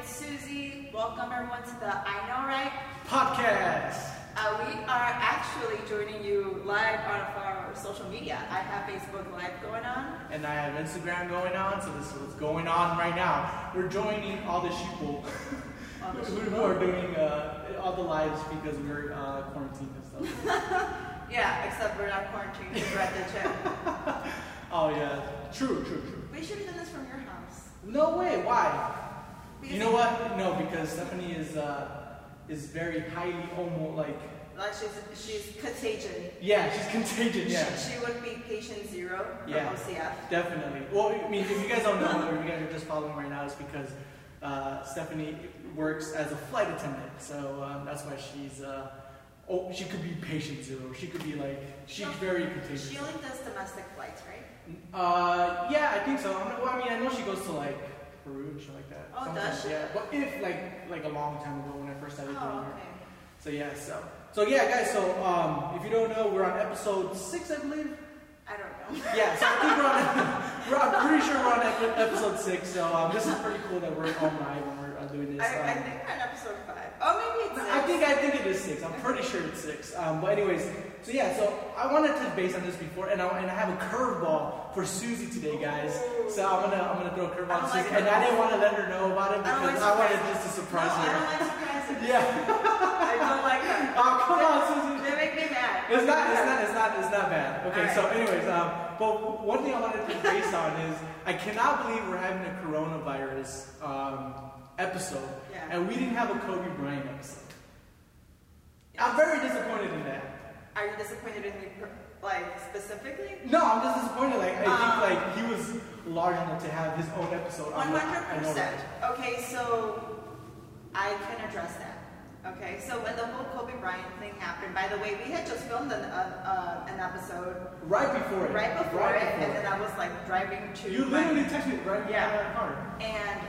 [0.00, 0.88] it's Susie.
[0.94, 2.72] Welcome everyone to the I Know Right.
[3.06, 4.00] Podcast.
[4.34, 8.38] Uh, we are actually joining you live on our social media.
[8.50, 10.16] I have Facebook Live going on.
[10.30, 13.72] And I have Instagram going on, so this is what's going on right now.
[13.74, 19.42] We're joining all the sheeple who are doing uh, all the lives because we're uh,
[19.52, 20.94] quarantined and stuff.
[21.30, 22.74] Yeah, except we're not quarantined.
[22.92, 23.52] We're at the gym.
[24.72, 25.20] oh yeah,
[25.52, 26.28] true, true, true.
[26.32, 27.68] We should have done this from your house.
[27.84, 28.42] No way.
[28.42, 28.99] Why?
[29.60, 30.36] Because You know what?
[30.36, 31.88] No, because Stephanie is uh,
[32.48, 34.18] is very highly homo like.
[34.58, 34.90] Like she's
[35.24, 36.30] she's contagion.
[36.40, 37.50] Yeah, she's contagious.
[37.52, 37.74] Yeah.
[37.76, 39.72] She, she would be patient zero Yeah.
[39.72, 40.12] OCF.
[40.30, 40.82] Definitely.
[40.92, 43.16] Well, I mean, if you guys don't know, or if you guys are just following
[43.16, 43.88] right now, it's because
[44.42, 45.36] uh, Stephanie
[45.74, 47.10] works as a flight attendant.
[47.18, 48.60] So um, that's why she's.
[48.62, 48.90] Uh,
[49.48, 50.92] oh, she could be patient zero.
[50.98, 51.62] She could be like.
[51.86, 52.90] She's No, very contagious.
[52.90, 54.44] She only does domestic flights, right?
[54.92, 56.32] Uh, yeah, I think so.
[56.32, 57.78] Not- well, I mean, I know she goes to like
[58.24, 59.08] Peru and shit like that.
[59.16, 59.68] Oh, Sometimes, does she?
[59.70, 62.64] Yeah, but if like like a long time ago when I first started doing Oh,
[62.66, 62.74] it.
[62.74, 62.88] okay.
[63.40, 64.90] So yeah, so so yeah, guys.
[64.90, 67.96] So um, if you don't know, we're on episode six, I believe.
[68.46, 69.04] I don't know.
[69.16, 70.02] Yeah, so I think we're on.
[70.68, 71.62] we're, I'm pretty sure we're on
[71.96, 72.68] episode six.
[72.68, 75.46] So um, this is pretty cool that we're on live when we're uh, doing this.
[75.46, 76.90] I, I Um, think we're on episode five.
[77.00, 77.70] Oh, maybe it's six.
[77.70, 78.82] I think I think it is six.
[78.82, 79.94] I'm pretty sure it's six.
[79.96, 80.66] Um, but anyways,
[81.02, 83.54] so yeah, so I wanted to touch base on this before, and I, and I
[83.54, 85.92] have a curveball for Susie today, guys.
[86.28, 88.38] So I'm gonna I'm gonna throw a curveball I don't like Susie, and I didn't
[88.38, 90.64] want to let her know about it I because like I, wanted just to No,
[90.64, 91.12] surprise I her.
[91.12, 91.96] don't like surprises.
[92.10, 92.24] Yeah.
[92.24, 93.82] I don't like them.
[94.02, 95.10] Oh come on, Susie.
[95.10, 95.84] They make me mad.
[95.90, 97.66] It's not, it's not, it's not, it's not bad.
[97.66, 97.94] Okay, Alright.
[97.96, 101.84] so anyways, um, but one thing I wanted to touch base on is I cannot
[101.84, 104.34] believe we're having a coronavirus um,
[104.78, 105.66] episode, Yeah.
[105.70, 107.42] and we didn't have a Kobe Bryant episode.
[108.98, 110.29] I'm very disappointed in that.
[110.76, 111.68] Are you disappointed in me,
[112.22, 113.38] like specifically?
[113.46, 114.38] No, I'm just disappointed.
[114.38, 117.72] Like I Um, think like he was large enough to have his own episode.
[117.72, 118.76] On the- hundred percent.
[119.10, 120.18] Okay, so
[120.94, 121.96] I can address that.
[122.56, 125.60] Okay, so when the whole Kobe Bryant thing happened, by the way, we had just
[125.64, 128.52] filmed an, uh, uh, an episode Right before it.
[128.54, 130.90] right before Right it, before and then I was like driving to.
[130.90, 132.30] You literally texted me right before Yeah.
[132.30, 132.72] that car.
[132.98, 133.40] And,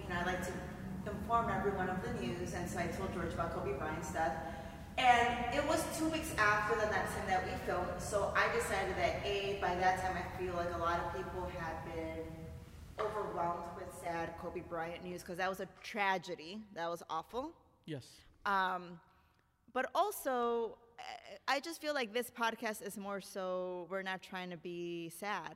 [0.00, 0.52] you know, I like to
[1.10, 4.34] inform everyone of the news, and so I told George about Kobe Bryant's death.
[4.98, 8.96] And it was two weeks after the next time that we filmed, so I decided
[8.96, 12.24] that A, by that time I feel like a lot of people had been
[12.98, 16.60] overwhelmed with sad Kobe Bryant news, because that was a tragedy.
[16.74, 17.52] That was awful.
[17.86, 18.04] Yes.
[18.44, 18.98] Um,
[19.72, 24.50] but also, I- I just feel like this podcast is more so we're not trying
[24.50, 25.54] to be sad.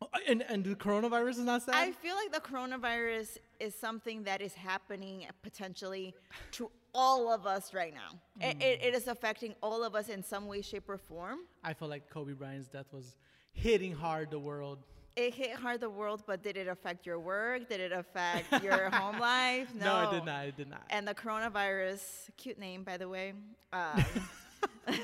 [0.00, 1.74] Oh, And and the coronavirus is not sad.
[1.74, 6.14] I feel like the coronavirus is something that is happening potentially
[6.52, 8.18] to all of us right now.
[8.40, 11.40] It, it, it is affecting all of us in some way, shape, or form.
[11.64, 13.16] I feel like Kobe Bryant's death was
[13.52, 14.78] hitting hard the world.
[15.16, 17.68] It hit hard the world, but did it affect your work?
[17.68, 19.68] Did it affect your home life?
[19.74, 20.04] No.
[20.04, 20.46] No, it did not.
[20.46, 20.82] It did not.
[20.90, 23.32] And the coronavirus, cute name by the way.
[23.72, 24.04] Um,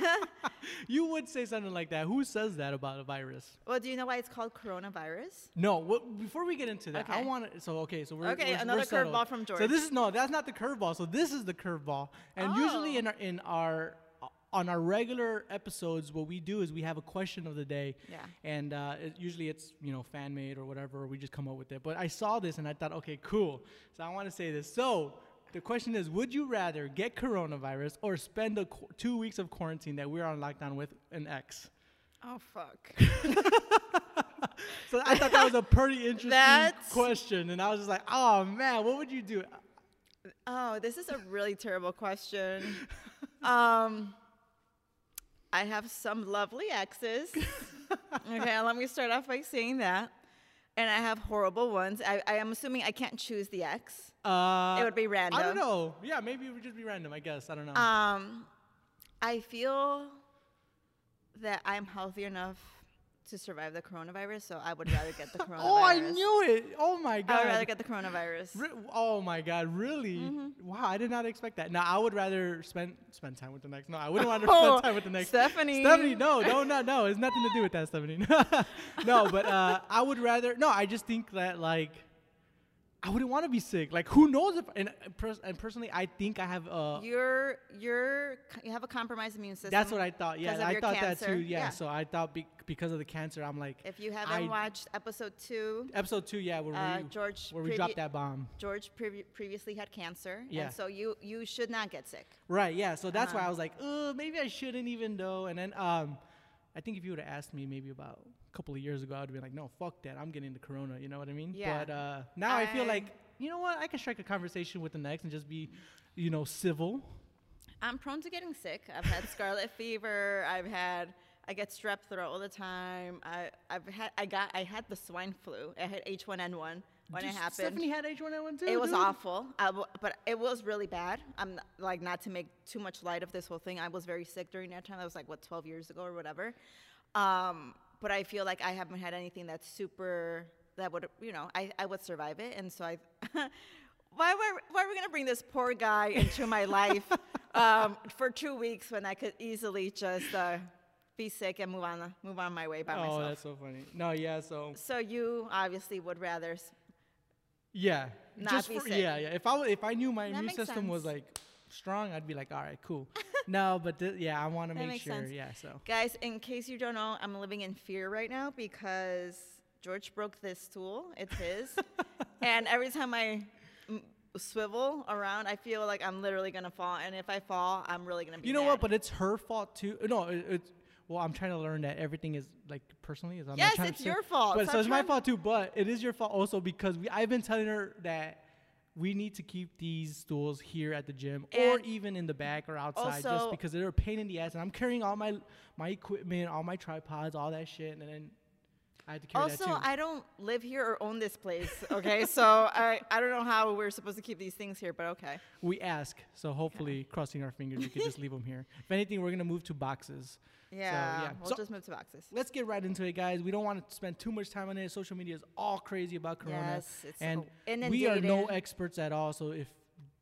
[0.89, 2.07] You would say something like that.
[2.07, 3.59] Who says that about a virus?
[3.67, 5.51] well, do you know why it's called coronavirus?
[5.55, 5.79] No.
[5.79, 7.61] What, before we get into that, I want to.
[7.61, 9.59] So okay, so we're Okay, we're, another curveball from George.
[9.59, 10.97] So this is no, that's not the curveball.
[10.97, 12.09] So this is the curveball.
[12.37, 12.99] And usually Oh.
[12.99, 13.97] in our in our
[14.53, 17.97] on our regular episodes, what we do is we have a question of the day.
[18.09, 18.19] Yeah.
[18.45, 21.03] And uh, it, usually it's you know fan made or whatever.
[21.03, 21.83] Or we just come up with it.
[21.83, 23.63] But I saw this and I thought, okay, cool.
[23.97, 24.73] So I want to say this.
[24.73, 25.15] So.
[25.55, 29.51] The question is, would you rather get coronavirus or spend the qu- two weeks of
[29.51, 31.71] quarantine that we're on lockdown with an ex?
[32.23, 32.93] Oh, fuck.
[34.91, 38.03] So I thought that was a pretty interesting That's- question, and I was just like,
[38.09, 39.43] "Oh man, what would you do?"
[40.47, 42.63] Oh, this is a really terrible question.
[43.43, 44.15] Um,
[45.53, 47.31] I have some lovely exes.
[48.33, 50.11] okay, let me start off by saying that.
[50.77, 52.03] And I have horrible ones.
[52.05, 54.11] I, I am assuming I can't choose the X.
[54.25, 55.39] Uh, It would be random.
[55.39, 55.95] I don't know.
[56.03, 57.13] Yeah, maybe it would just be random.
[57.13, 57.75] I guess I don't know.
[57.75, 58.45] Um,
[59.23, 60.07] I feel
[61.43, 62.59] that I'm healthy enough
[63.31, 65.59] to survive the coronavirus, so I would rather get the coronavirus.
[65.61, 66.67] oh, I knew it.
[66.79, 67.35] Oh my god!
[67.35, 68.51] I would rather get the coronavirus.
[68.55, 70.17] Re- oh my god, really?
[70.17, 70.49] Mm-hmm.
[70.67, 71.73] Wow, I did not expect that.
[71.73, 73.89] No, I would rather spend spend time with the next.
[73.89, 75.29] No, I wouldn't want to Oh, spend time with the next.
[75.29, 75.83] Stephanie.
[75.83, 77.07] Stephanie, no, no, no, no.
[77.07, 78.19] It's nothing to do with that, Stephanie.
[79.07, 80.55] no, but uh, I would rather.
[80.57, 81.93] No, I just think that like.
[83.07, 83.93] I wouldn't want to be sick.
[83.93, 84.65] Like, who knows if?
[84.77, 86.67] And, uh, pers- and personally, I think I have.
[86.67, 89.71] Uh, You're you're you have a compromised immune system.
[89.73, 90.41] That's what I thought.
[90.41, 91.37] Yeah, I thought that too.
[91.37, 91.69] Yeah, Yeah.
[91.69, 94.89] so I thought be- because of the cancer, I'm like If you haven't I- watched
[94.95, 96.39] episode two, episode two.
[96.39, 98.49] Yeah, where uh, we George where we previ- dropped that bomb.
[98.57, 100.63] George previ- previously had cancer, Yeah.
[100.65, 102.27] and so you you should not get sick.
[102.49, 102.75] Right.
[102.75, 102.95] Yeah.
[102.95, 103.49] So that's why Uh-huh.
[103.49, 105.45] I was like, uh, maybe I shouldn't even though.
[105.47, 106.17] And then um,
[106.75, 109.17] I think if you would have asked me maybe about a couple of years ago,
[109.17, 110.17] I'd be like, no, fuck that.
[110.19, 110.99] I'm getting the corona.
[110.99, 111.53] You know what I mean?
[111.55, 111.85] Yeah.
[111.85, 113.05] But uh, now I, feel like
[113.39, 115.71] you know what, I can strike a conversation with the next and just be,
[116.15, 117.01] you know, civil.
[117.83, 118.83] I'm prone to getting sick.
[118.97, 120.47] I've had scarlet fever.
[120.49, 121.13] I've had
[121.47, 123.21] I get strep throat all the time.
[123.23, 125.75] I I've had I got I had the swine flu.
[125.79, 127.55] I had H1N1 when it happened.
[127.55, 128.67] Stephanie had H1N1 too.
[128.67, 128.99] It was dude?
[128.99, 131.21] awful, I w- but it was really bad.
[131.37, 133.79] I'm like not to make too much light of this whole thing.
[133.79, 134.99] I was very sick during that time.
[134.99, 136.55] That was like what 12 years ago or whatever.
[137.15, 137.75] Um,
[138.05, 140.45] but I feel like I haven't had anything that's super
[140.77, 142.53] that would you know I, I would survive it.
[142.55, 142.99] And so I,
[144.15, 147.11] why were why are we gonna bring this poor guy into my life
[147.55, 150.59] um, for two weeks when I could easily just uh,
[151.17, 153.21] be sick and move on move on my way by Oh, myself.
[153.23, 153.87] Oh, that's so funny.
[153.95, 156.59] No, yeah, so So you obviously would rather
[157.73, 158.99] yeah, Not just be for, sick.
[158.99, 159.29] yeah, yeah.
[159.29, 161.25] If I if I knew my That immune system was like
[161.75, 163.09] strong, I'd be like, all right, cool.
[163.47, 165.15] no, but th- yeah, I want to make sure.
[165.15, 165.31] sense.
[165.31, 169.39] Yeah, so Guys, in case you don't know, I'm living in fear right now because
[169.83, 171.07] George broke this stool.
[171.17, 171.77] It's his.
[172.41, 173.45] and every time I
[173.91, 174.01] mm,
[174.37, 176.97] swivel around, I feel like I'm literally going to fall.
[176.97, 178.69] And if I fall, I'm really going to be you know mad.
[178.71, 178.81] what?
[178.81, 179.99] But it's her fault too.
[180.09, 180.73] No, it, it's
[181.09, 183.39] well, I'm trying to learn that everything is like personally.
[183.39, 184.55] Is I'm Yes, it's your fault.
[184.57, 185.37] But Stop so it's my fault too.
[185.37, 188.41] But it is your fault also because we, I've been telling her that.
[188.97, 192.69] We need to keep these stools here at the gym, or even in the back
[192.69, 194.53] or outside, just because they're a pain in the ass.
[194.53, 195.35] And I'm carrying all my
[195.77, 198.31] my equipment, all my tripods, all that shit, and then
[199.07, 199.81] I had to carry that also, too.
[199.83, 202.25] I don't live here or own this place, okay?
[202.25, 205.39] so I, I don't know how we're supposed to keep these things here, but okay.
[205.61, 208.65] We ask, so hopefully, crossing our fingers, we could just leave them here.
[208.83, 210.39] If anything, we're gonna move to boxes.
[210.73, 211.31] Yeah, yeah.
[211.39, 212.25] we'll So- just move to boxes.
[212.33, 213.43] Let's get right into it, guys.
[213.43, 214.91] We don't want to spend too much time on it.
[214.91, 218.99] Social media is all crazy about Corona, Yes, it's and so we are no experts
[218.99, 219.33] at all.
[219.35, 219.69] So if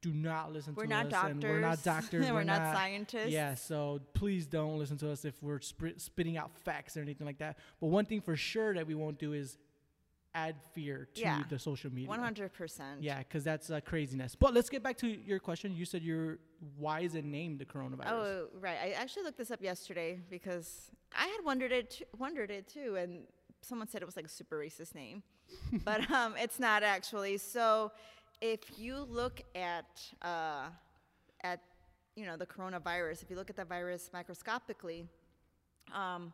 [0.02, 2.10] do not listen We're to not us, and we're not doctors.
[2.20, 3.28] doctors, We're not scientists.
[3.28, 7.26] Yeah, so please don't listen to us if we're spit, spitting out facts or anything
[7.26, 7.56] like that.
[7.81, 9.56] But one thing for sure that we won't do is
[10.34, 11.43] add fear to Yeah.
[11.49, 12.08] the social media.
[12.08, 13.00] One hundred percent.
[13.02, 14.34] Yeah, because that's uh, craziness.
[14.34, 15.75] But let's get back to your question.
[15.76, 16.38] You said you're
[16.76, 18.10] why is it named the coronavirus?
[18.10, 18.78] Oh, right.
[18.82, 22.96] I actually looked this up yesterday because I had wondered it, t- wondered it too,
[22.96, 23.25] and
[23.60, 25.22] someone said it was like a super racist name,
[25.84, 27.37] but um, it's not actually.
[27.38, 27.93] So,
[28.43, 30.65] if you look at uh,
[31.43, 31.61] at
[32.17, 35.06] you know the coronavirus, if you look at the virus microscopically,
[35.94, 36.33] um,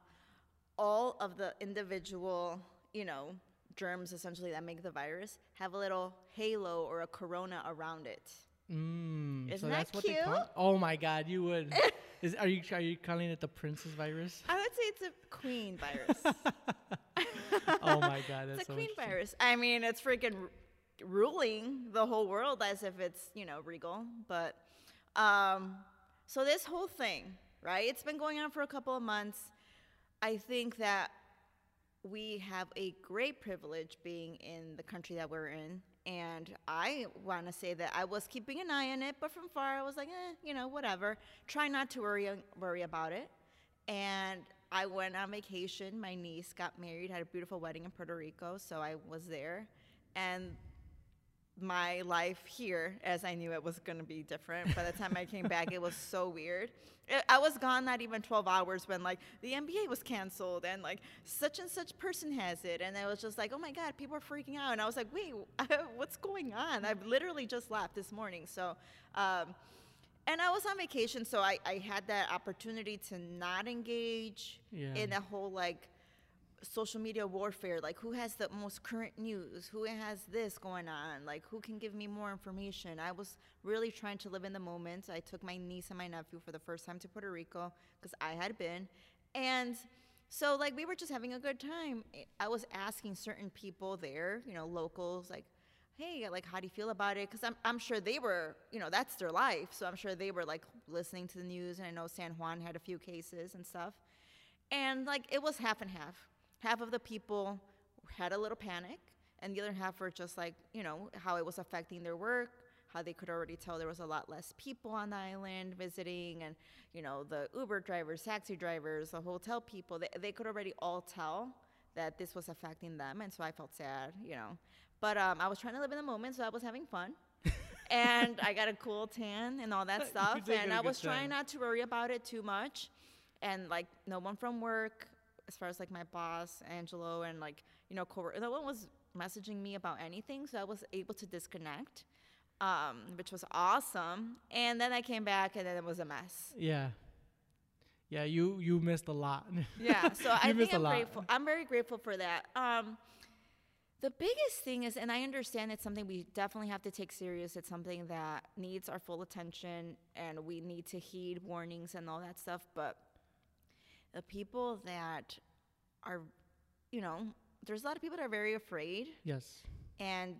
[0.78, 2.60] all of the individual
[2.94, 3.34] you know
[3.76, 8.32] germs essentially that make the virus have a little halo or a corona around it.
[8.72, 10.34] Mm, Isn't so that that's what they call.
[10.34, 10.46] cute?
[10.56, 11.72] Oh my God, you would.
[12.22, 14.42] Is are you are you calling it the princess virus?
[14.48, 16.20] I would say it's a queen virus.
[17.82, 19.36] oh my God, that's it's a so queen virus.
[19.38, 20.34] I mean, it's freaking
[21.04, 24.04] ruling the whole world as if it's you know regal.
[24.26, 24.56] But
[25.16, 25.76] um,
[26.26, 27.88] so this whole thing, right?
[27.88, 29.40] It's been going on for a couple of months.
[30.22, 31.10] I think that
[32.02, 35.82] we have a great privilege being in the country that we're in.
[36.06, 39.48] And I want to say that I was keeping an eye on it, but from
[39.48, 41.18] far I was like, eh, you know, whatever.
[41.46, 43.28] Try not to worry worry about it.
[43.88, 44.40] And
[44.70, 46.00] I went on vacation.
[46.00, 49.66] My niece got married, had a beautiful wedding in Puerto Rico, so I was there.
[50.14, 50.56] And
[51.60, 54.74] my life here, as I knew it was going to be different.
[54.74, 56.70] By the time I came back, it was so weird.
[57.08, 60.82] It, I was gone not even 12 hours when like the NBA was canceled and
[60.82, 63.96] like such and such person has it, and I was just like, oh my god,
[63.96, 65.34] people are freaking out, and I was like, wait,
[65.96, 66.84] what's going on?
[66.84, 68.76] I've literally just left this morning, so.
[69.14, 69.54] Um,
[70.26, 74.92] and I was on vacation, so I, I had that opportunity to not engage Yeah.
[74.94, 75.88] in a whole like
[76.62, 79.68] social media warfare like who has the most current news?
[79.68, 81.24] Who has this going on?
[81.24, 82.98] Like who can give me more information?
[82.98, 85.08] I was really trying to live in the moment.
[85.12, 88.14] I took my niece and my nephew for the first time to puerto rico because
[88.20, 88.88] i had been.
[89.34, 89.76] And
[90.28, 92.04] so like we were just having a good time.
[92.40, 95.44] I was asking certain people there you know locals like
[95.96, 97.30] hey like how do you feel about it?
[97.30, 99.68] Because I'm, I'm sure they were you know that's their life.
[99.70, 101.78] So i'm sure they were like listening to the news.
[101.78, 103.94] And i know san juan had a few cases and stuff.
[104.70, 106.27] And like it was half and half.
[106.60, 107.60] Half of the people
[108.16, 108.98] had a little panic,
[109.40, 112.50] and the other half were just like, you know, how it was affecting their work,
[112.92, 116.42] how they could already tell there was a lot less people on the island visiting,
[116.42, 116.56] and,
[116.92, 121.00] you know, the Uber drivers, taxi drivers, the hotel people, they, they could already all
[121.00, 121.54] tell
[121.94, 124.56] that this was affecting them, and so I felt sad, you know.
[125.00, 127.12] But um, I was trying to live in the moment, so I was having fun.
[127.90, 130.40] and I got a cool tan and all that stuff.
[130.48, 132.90] And I was trying not to worry about it too much
[133.42, 135.06] and like no one from work
[135.48, 138.88] as far as like my boss angelo and like you know co- no one was
[139.16, 142.04] messaging me about anything so i was able to disconnect
[142.60, 146.52] um, which was awesome and then i came back and then it was a mess
[146.58, 146.88] Yeah.
[148.10, 149.46] Yeah, you you missed a lot.
[149.80, 152.96] yeah so i think i'm grateful i'm very grateful for that um,
[154.00, 157.56] The biggest thing is, and I understand it's something we definitely have to take serious.
[157.56, 162.20] It's something that needs our full attention, and we need to heed warnings and all
[162.20, 162.62] that stuff.
[162.80, 162.94] But
[164.14, 165.36] the people that
[166.04, 166.20] are,
[166.90, 167.26] you know,
[167.66, 169.62] there's a lot of people that are very afraid, Yes.
[170.00, 170.36] and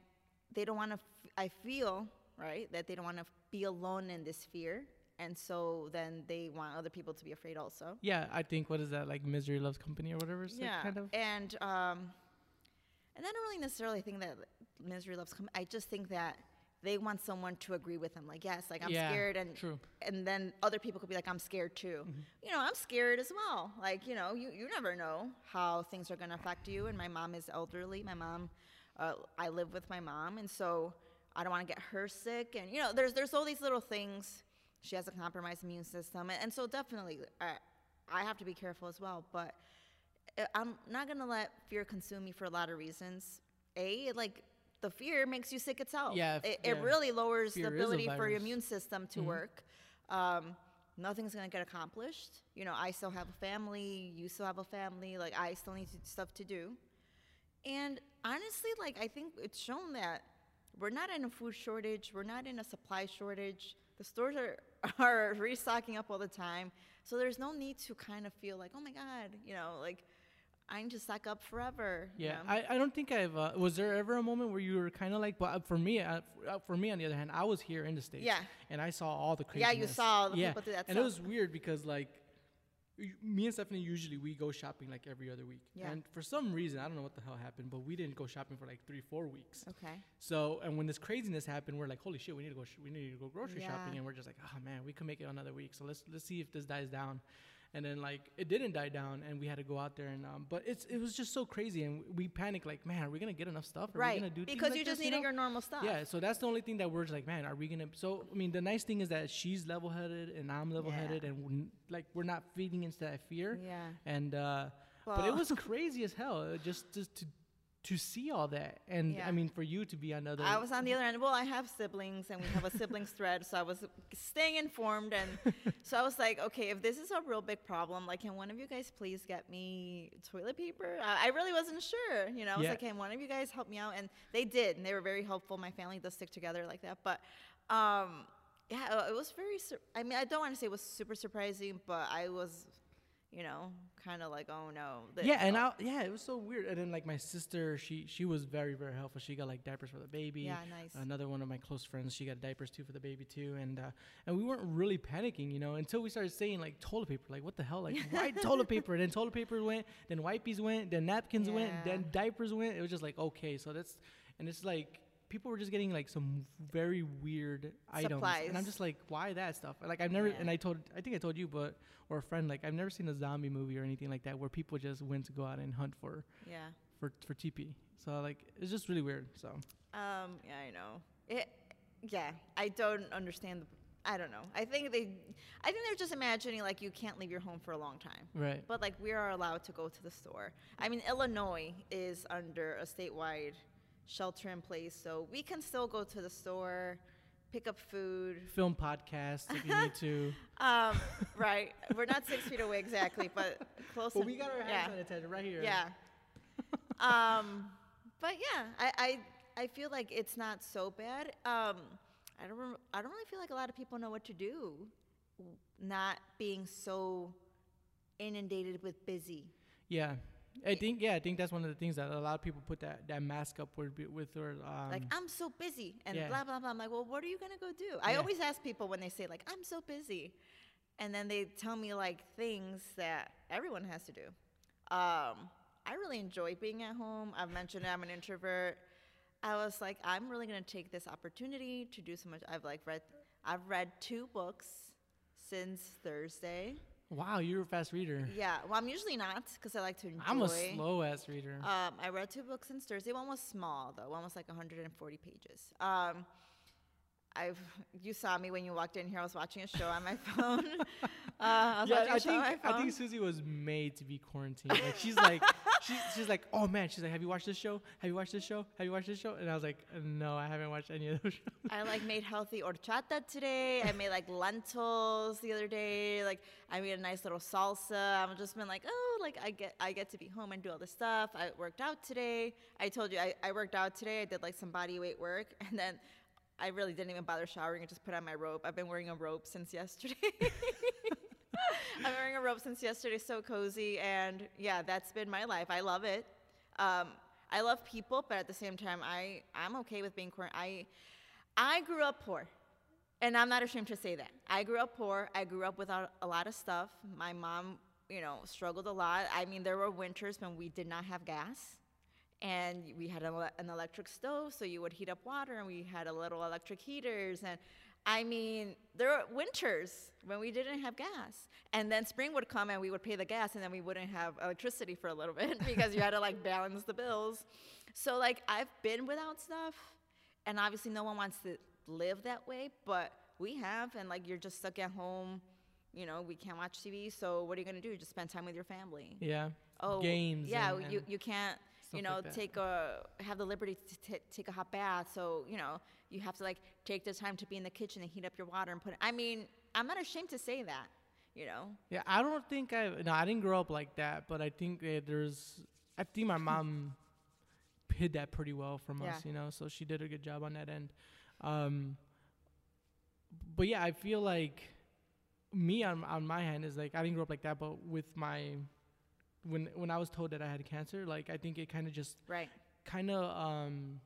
[0.54, 0.94] they don't want to.
[0.94, 2.06] F- I feel
[2.38, 4.84] right that they don't want to be alone in this fear,
[5.18, 7.98] and so then they want other people to be afraid also.
[8.00, 10.42] Yeah, I think what is that like misery loves company or whatever?
[10.44, 11.08] Like yeah, kind of.
[11.12, 12.10] and um,
[13.16, 14.36] and I don't really necessarily think that
[14.82, 15.50] misery loves company.
[15.60, 16.36] I just think that
[16.82, 18.26] they want someone to agree with them.
[18.26, 19.78] Like, yes, like I'm Yeah, scared, and true.
[20.02, 22.04] and then other people could be like, I'm scared too.
[22.44, 23.72] You know, I'm scared as well.
[23.80, 26.86] Like, you know, you you never know how things are gonna affect you.
[26.86, 28.02] And my mom is elderly.
[28.02, 28.48] My mom,
[28.98, 30.92] uh, I live with my mom, and so
[31.36, 32.56] I don't want to get her sick.
[32.58, 34.42] And you know, there's there's all these little things.
[34.82, 37.52] She has a compromised immune system, and, and so definitely, I
[38.12, 39.24] I have to be careful as well.
[39.32, 39.54] But
[40.38, 43.40] uh, I'm not gonna let fear consume me for a lot of reasons.
[43.76, 44.42] A, like
[44.80, 46.16] the fear makes you sick itself.
[46.16, 46.82] Yeah, f- it, it yeah.
[46.82, 48.38] really lowers Fear the ability for your.
[48.38, 48.46] Mm-hmm.
[48.46, 49.64] immune system to work.
[50.08, 50.56] Um,
[50.96, 52.42] nothing's gonna get accomplished.
[52.54, 54.12] You know, I still have a family.
[54.16, 55.18] You still have a family.
[55.18, 56.72] Like I still need to, stuff to do.
[57.66, 60.22] And honestly, like I think it's shown that
[60.78, 62.12] we're not in a food shortage.
[62.14, 63.76] We're not in a supply shortage.
[63.98, 64.56] The stores are
[64.98, 66.70] are restocking up all the time.
[67.04, 70.04] So there's no need to kind of feel like, oh my God, you know, like
[70.70, 72.10] I need to stock up forever.
[72.16, 72.40] you Yeah, know?
[72.48, 73.36] I, I don't think I've.
[73.36, 75.38] Uh, was there ever a moment where you were kind of like?
[75.38, 77.84] But uh, for me, uh, uh, for me on the other hand, I was here
[77.84, 78.24] in the states.
[78.24, 78.38] Yeah.
[78.70, 79.74] And I saw all the craziness.
[79.74, 80.48] Yeah, you saw the yeah.
[80.48, 82.08] people do that And it was weird because like,
[83.22, 85.62] me and Stephanie usually we go shopping like every other week.
[85.74, 85.90] Yeah.
[85.90, 88.26] And for some reason, I don't know what the hell happened, but we didn't go
[88.26, 89.64] shopping for like three, four weeks.
[89.68, 89.94] okay.
[90.18, 92.64] So, and when this craziness happened, we're like, holy shit, we need to go.
[92.64, 95.06] Sh- we need to go grocery shopping, and we're just like, oh man, we could
[95.06, 95.74] make it another week.
[95.74, 97.20] So let's let's see if this dies down.
[97.74, 100.24] And then like it didn't die down, and we had to go out there and
[100.24, 103.18] um, but it's it was just so crazy, and we panicked like, man, are we
[103.18, 103.94] gonna get enough stuff?
[103.94, 104.18] Are Right.
[104.18, 105.22] gonna do things Because like you just this, needed know?
[105.22, 105.82] your normal stuff.
[105.84, 107.88] Yeah, so that's the only thing that we're just like, man, are we gonna?
[107.92, 111.28] So I mean, the nice thing is that she's level-headed and I'm level-headed, Yeah.
[111.28, 113.60] and we're like we're not feeding into that fear.
[113.62, 113.88] Yeah.
[114.06, 114.70] And uh,
[115.04, 117.26] but it was crazy as hell, uh, just just to
[117.84, 119.28] to see all that, and Yeah.
[119.28, 120.44] I mean, for you to be on the other.
[120.44, 121.20] I was on the other end.
[121.20, 125.14] Well, I have siblings, and we have a siblings thread, so I was staying informed,
[125.14, 128.34] and so I was like, okay, if this is a real big problem, like, can
[128.34, 130.98] one of you guys please get me toilet paper?
[131.02, 132.54] I, I really wasn't sure, you know.
[132.54, 132.70] I was Yeah.
[132.70, 133.94] like, can one of you guys help me out?
[133.96, 135.56] And they did, and they were very helpful.
[135.56, 137.20] My family does stick together like that, but.
[137.70, 138.24] Um,
[138.70, 139.58] yeah, it was very.
[139.58, 142.66] Sur- I mean, I don't want to say it was super surprising, but I was,
[143.32, 143.72] you know,
[144.04, 145.02] kind of like, oh no.
[145.14, 146.66] that- yeah, and I, yeah, it was so weird.
[146.66, 149.20] And then like my sister, she she was very very helpful.
[149.20, 150.42] She got like diapers for the baby.
[150.42, 150.94] Yeah, nice.
[150.94, 153.56] Another one of my close friends, she got diapers too for the baby too.
[153.60, 153.90] And uh,
[154.26, 157.24] and we weren't really panicking, you know, until we started saying like toilet paper.
[157.28, 157.82] Like what the hell?
[157.82, 158.94] Like why toilet paper?
[158.94, 162.76] And then toilet paper went, then wipes went, then napkins went, then diapers went.
[162.76, 163.96] It was just like okay, so that's
[164.38, 165.00] and it's like.
[165.28, 169.56] People were just getting like some very weird items, and I'm just like, why that
[169.56, 169.76] stuff?
[169.86, 170.34] Like I've never, Yeah.
[170.40, 171.76] and I told, I think I told you, but
[172.08, 174.48] or a friend, like I've never seen a zombie movie or anything like that where
[174.48, 176.68] people just went to go out and hunt for yeah.
[176.98, 177.74] for for TP.
[178.04, 179.26] So like it's just really weird.
[179.36, 179.48] So
[179.94, 181.02] Um, yeah, I know.
[181.28, 181.48] It,
[182.02, 183.62] yeah, I don't understand.
[183.62, 183.66] The,
[184.04, 184.44] I don't know.
[184.54, 185.08] I think they,
[185.62, 188.26] I think they're just imagining like you can't leave your home for a long time.
[188.34, 190.52] right, But like we are allowed to go to the store.
[190.78, 193.52] I mean, Illinois is under a statewide
[194.08, 196.98] shelter in place, so we can still go to the store,
[197.52, 198.38] pick up food.
[198.54, 200.32] film podcasts if you need to.
[200.60, 201.00] Um,
[201.36, 201.70] right.
[201.94, 203.62] We're not six feet away exactly, but
[203.94, 204.12] close.
[204.12, 204.80] But we got our yeah.
[204.80, 205.62] hand sanitizer right here.
[205.62, 205.84] Yeah.
[206.98, 207.66] um,
[208.20, 209.18] but yeah, I, I
[209.62, 211.28] I feel like it's not so bad.
[211.44, 211.76] Um,
[212.42, 214.32] I don't rem- I don't really feel like a lot of people know what to
[214.32, 214.72] do,
[215.80, 217.32] not being so
[218.18, 219.44] inundated with busy.
[219.88, 220.14] yeah.
[220.66, 222.62] I think yeah, I think that's one of the things that a lot of people
[222.66, 226.28] put that, that mask up with with or um, like I'm so busy and yeah.
[226.28, 226.70] blah blah blah.
[226.70, 227.98] I'm like, well, what are you gonna go do?
[228.02, 228.18] I Yeah.
[228.18, 230.32] always ask people when they say like I'm so busy,
[230.98, 234.26] and then they tell me like things that everyone has to do.
[234.90, 235.48] Um,
[235.86, 237.32] I really enjoy being at home.
[237.36, 238.78] I've mentioned I'm an introvert.
[239.42, 242.42] I was like, I'm really gonna take this opportunity to do so much.
[242.48, 243.02] I've like read,
[243.44, 244.66] I've read two books
[245.48, 246.76] since Thursday.
[247.10, 248.28] Wow, you're a fast reader.
[248.36, 250.22] Yeah, well, I'm usually not because I like to enjoy.
[250.26, 251.58] I'm a slow ass reader.
[251.62, 253.12] Um, I read two books since Thursday.
[253.12, 254.10] One was small though.
[254.10, 255.68] One was like 140 pages.
[255.80, 256.26] Um,
[257.38, 257.58] I've
[258.02, 259.20] you saw me when you walked in here.
[259.20, 260.64] I was watching a show on my phone.
[260.80, 261.06] uh,
[261.40, 264.72] I yeah, I think I think Susie was made to be quarantined.
[264.72, 265.42] Like she's like
[265.82, 267.80] she, she's like, oh man, she's like, have you watched this show?
[267.98, 268.66] Have you watched this show?
[268.76, 269.34] Have you watched this show?
[269.34, 271.70] And I was like, no, I haven't watched any of those shows.
[271.70, 273.82] I like made healthy horchata today.
[273.82, 276.24] I made like lentils the other day.
[276.24, 276.40] Like
[276.70, 278.16] I made a nice little salsa.
[278.16, 280.70] I've just been like, oh, like I get I get to be home and do
[280.70, 281.30] all this stuff.
[281.34, 282.54] I worked out today.
[282.80, 284.22] I told you I, I worked out today.
[284.22, 285.98] I did like some body weight work and then
[286.60, 287.82] I really didn't even bother showering.
[287.82, 288.62] I just put on my robe.
[288.64, 290.14] I've been wearing a robe since yesterday.
[292.04, 293.18] I'm wearing a robe since yesterday.
[293.18, 295.66] So cozy, and yeah, that's been my life.
[295.70, 296.26] I love it.
[296.78, 297.08] Um,
[297.50, 300.50] I love people, but at the same time, I I'm okay with being queer.
[300.52, 300.86] I
[301.56, 302.46] I grew up poor,
[303.22, 304.30] and I'm not ashamed to say that.
[304.48, 305.30] I grew up poor.
[305.34, 306.90] I grew up without a lot of stuff.
[307.16, 309.26] My mom, you know, struggled a lot.
[309.34, 311.78] I mean, there were winters when we did not have gas
[312.42, 316.06] and we had an electric stove so you would heat up water and we had
[316.06, 317.58] a little electric heaters and
[318.06, 322.70] i mean there were winters when we didn't have gas and then spring would come
[322.70, 325.34] and we would pay the gas and then we wouldn't have electricity for a little
[325.34, 327.44] bit because you had to like balance the bills
[327.92, 329.74] so like i've been without stuff
[330.46, 331.56] and obviously no one wants to
[331.88, 335.40] live that way but we have and like you're just stuck at home
[335.92, 338.30] you know we can't watch tv so what are you going to do just spend
[338.30, 339.48] time with your family Yeah.
[339.80, 340.48] oh Games.
[340.48, 341.58] yeah and- you, you can't
[341.92, 345.44] you know like take a have the liberty to t- take a hot bath so
[345.48, 345.78] you know
[346.10, 348.32] you have to like take the time to be in the kitchen and heat up
[348.36, 350.86] your water and put it i mean i'm not ashamed to say that
[351.34, 352.88] you know Yeah, I don't think I.
[353.04, 355.60] No, I didn't grow up like that, but I think that there's.
[355.96, 356.96] I think my mom
[357.94, 359.50] hid that pretty well from us, you know.
[359.50, 360.92] So she did a good job on that end.
[361.42, 361.96] Um,
[363.56, 364.62] but yeah, I feel like
[365.52, 368.06] me on on my hand is like I didn't grow up like that, but with
[368.16, 368.54] my
[369.48, 371.92] when when I was told that I had cancer, like I think it kind of
[371.92, 372.48] just right.
[372.84, 374.00] kind of um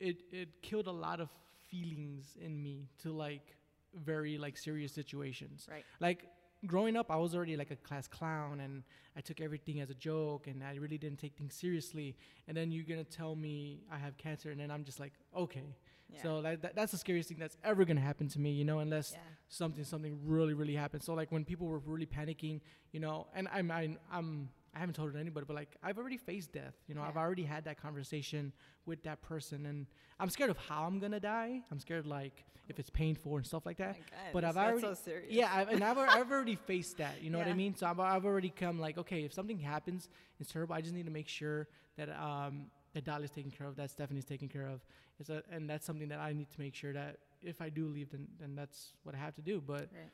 [0.00, 1.30] it it killed a lot of
[1.70, 3.56] feelings in me to like
[3.94, 5.66] very like serious situations.
[5.70, 5.84] Right.
[6.00, 6.26] Like
[6.66, 8.82] growing up i was already like a class clown and
[9.14, 12.16] i took everything as a joke and i really didn't take things seriously.
[12.48, 15.76] And then you're gonna tell me i have cancer and then i'm just like okay
[16.12, 16.22] yeah.
[16.22, 18.78] so that, that, that's the scariest thing that's ever gonna happen to me you know
[18.80, 21.04] unless yeah something something really really happens.
[21.04, 22.60] so like when people were really panicking
[22.92, 25.98] you know and i'm i'm, I'm i haven't told it to anybody but like i've
[25.98, 28.52] already faced death you know i've already had that conversation
[28.86, 29.86] with that person and
[30.18, 33.64] i'm scared of how i'm gonna die i'm scared like if it's painful and stuff
[33.64, 33.96] like that
[34.32, 37.38] but I've already so serious yeah I've, and I've, I've already faced that you know
[37.38, 37.76] what I mean?
[37.76, 40.08] So I've, I've already come like okay if something happens
[40.40, 42.66] it's terrible i just need to make sure that um
[42.96, 44.80] that Dolly's taken care of that Stephanie's taken care of.
[45.20, 47.88] It's a, and that's something that i need to make sure that if i do
[47.88, 49.62] leave then then that's what i have to do.
[49.64, 50.10] But right.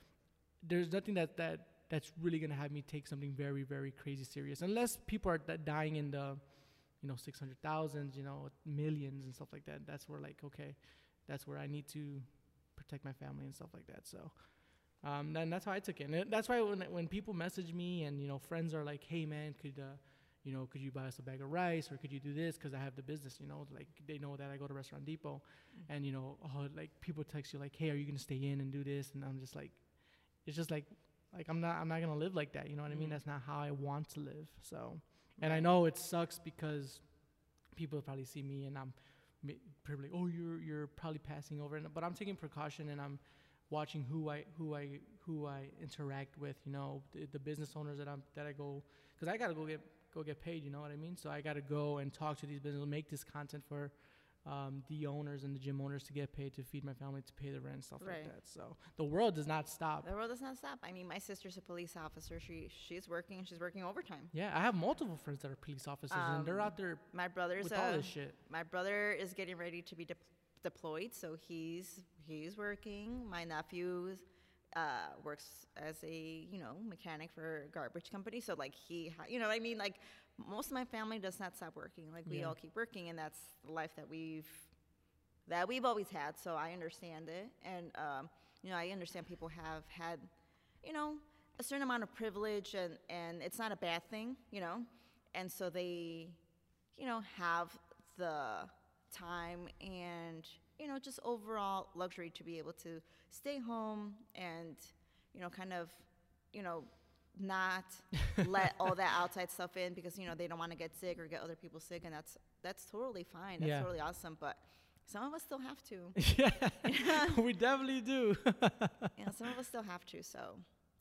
[0.64, 4.62] there's nothing that that that's really gonna have me take something very very crazy serious.
[4.62, 6.36] Unless people are that dying in the
[7.02, 10.36] you know six hundred thousands you know millions and stuff like that that's where like
[10.44, 10.74] okay
[11.28, 12.20] that's where i need to
[12.76, 14.06] protect my family and stuff like that.
[14.06, 14.18] So
[15.04, 16.08] um then that's how i took it.
[16.08, 19.24] And that's why when when people message me and you know friends are like hey
[19.24, 19.94] man could uh
[20.44, 22.56] you know, could you buy us a bag of rice or could you do this?
[22.56, 25.04] Because I have the business, you know, like they know that I go to Restaurant
[25.04, 25.40] Depot
[25.88, 28.36] and, you know, oh, like people text you like, hey, are you going to stay
[28.42, 29.12] in and do this?
[29.14, 29.70] And I'm just like,
[30.46, 30.86] it's just like,
[31.34, 32.68] like I'm not, I'm not going to live like that.
[32.68, 33.08] You know what I mean?
[33.08, 33.12] Mhm.
[33.12, 34.48] That's not how I want to live.
[34.62, 35.00] So,
[35.40, 37.00] and I know it sucks because
[37.76, 38.92] people probably see me and I'm
[39.84, 41.76] probably, oh, you're, you're probably passing over.
[41.76, 43.18] And, but I'm taking precaution and I'm
[43.70, 47.98] watching who I, who I, who I interact with, you know, the, the business owners
[47.98, 48.82] that I'm, that I go,
[49.18, 49.80] cause I got to go get
[50.12, 50.62] go get paid.
[50.64, 51.16] You know what I mean?
[51.16, 53.90] So I got to go and talk to these businesses, make this content for
[54.44, 57.32] um, the owners and the gym owners to get paid to feed my family, to
[57.34, 58.24] pay the rent, stuff Right.
[58.24, 58.42] like that.
[58.46, 60.04] So the world does not stop.
[60.04, 63.44] the world does not stop i mean my sister's a police officer she she's working
[63.44, 66.66] she's working overtime Yeah, I have multiple friends that are police officers, and they're Um,
[66.66, 68.34] out there my brother's with all a, this shit.
[68.50, 70.16] my brother is getting ready to be de-
[70.64, 73.28] deployed, so he's he's working.
[73.30, 74.16] My nephew
[74.76, 79.38] uh, works as a you know mechanic for a garbage company, so like he, you
[79.38, 79.96] know, what I mean, like
[80.38, 82.12] most of my family does not stop working.
[82.12, 82.46] Like we Yeah.
[82.46, 84.46] all keep working, and that's the life that we've
[85.48, 86.38] that we've always had.
[86.38, 88.28] So I understand it, and um,
[88.62, 90.18] you know, I understand people have had,
[90.84, 91.14] you know,
[91.58, 94.82] a certain amount of privilege, and and it's not a bad thing, you know,
[95.34, 96.28] and so they,
[96.96, 97.70] you know, have
[98.16, 98.68] the
[99.12, 100.46] time and
[100.78, 104.76] you know just overall luxury to be able to stay home and
[105.34, 105.90] you know kind of
[106.52, 106.84] you know
[107.40, 107.84] not
[108.46, 111.18] let all that outside stuff in because you know they don't want to get sick
[111.18, 113.80] or get other people sick and that's that's totally fine that's Yeah.
[113.80, 114.56] totally awesome but
[115.06, 118.36] some of us still have to yeah, we definitely do.
[119.18, 120.56] yeah some of us still have to so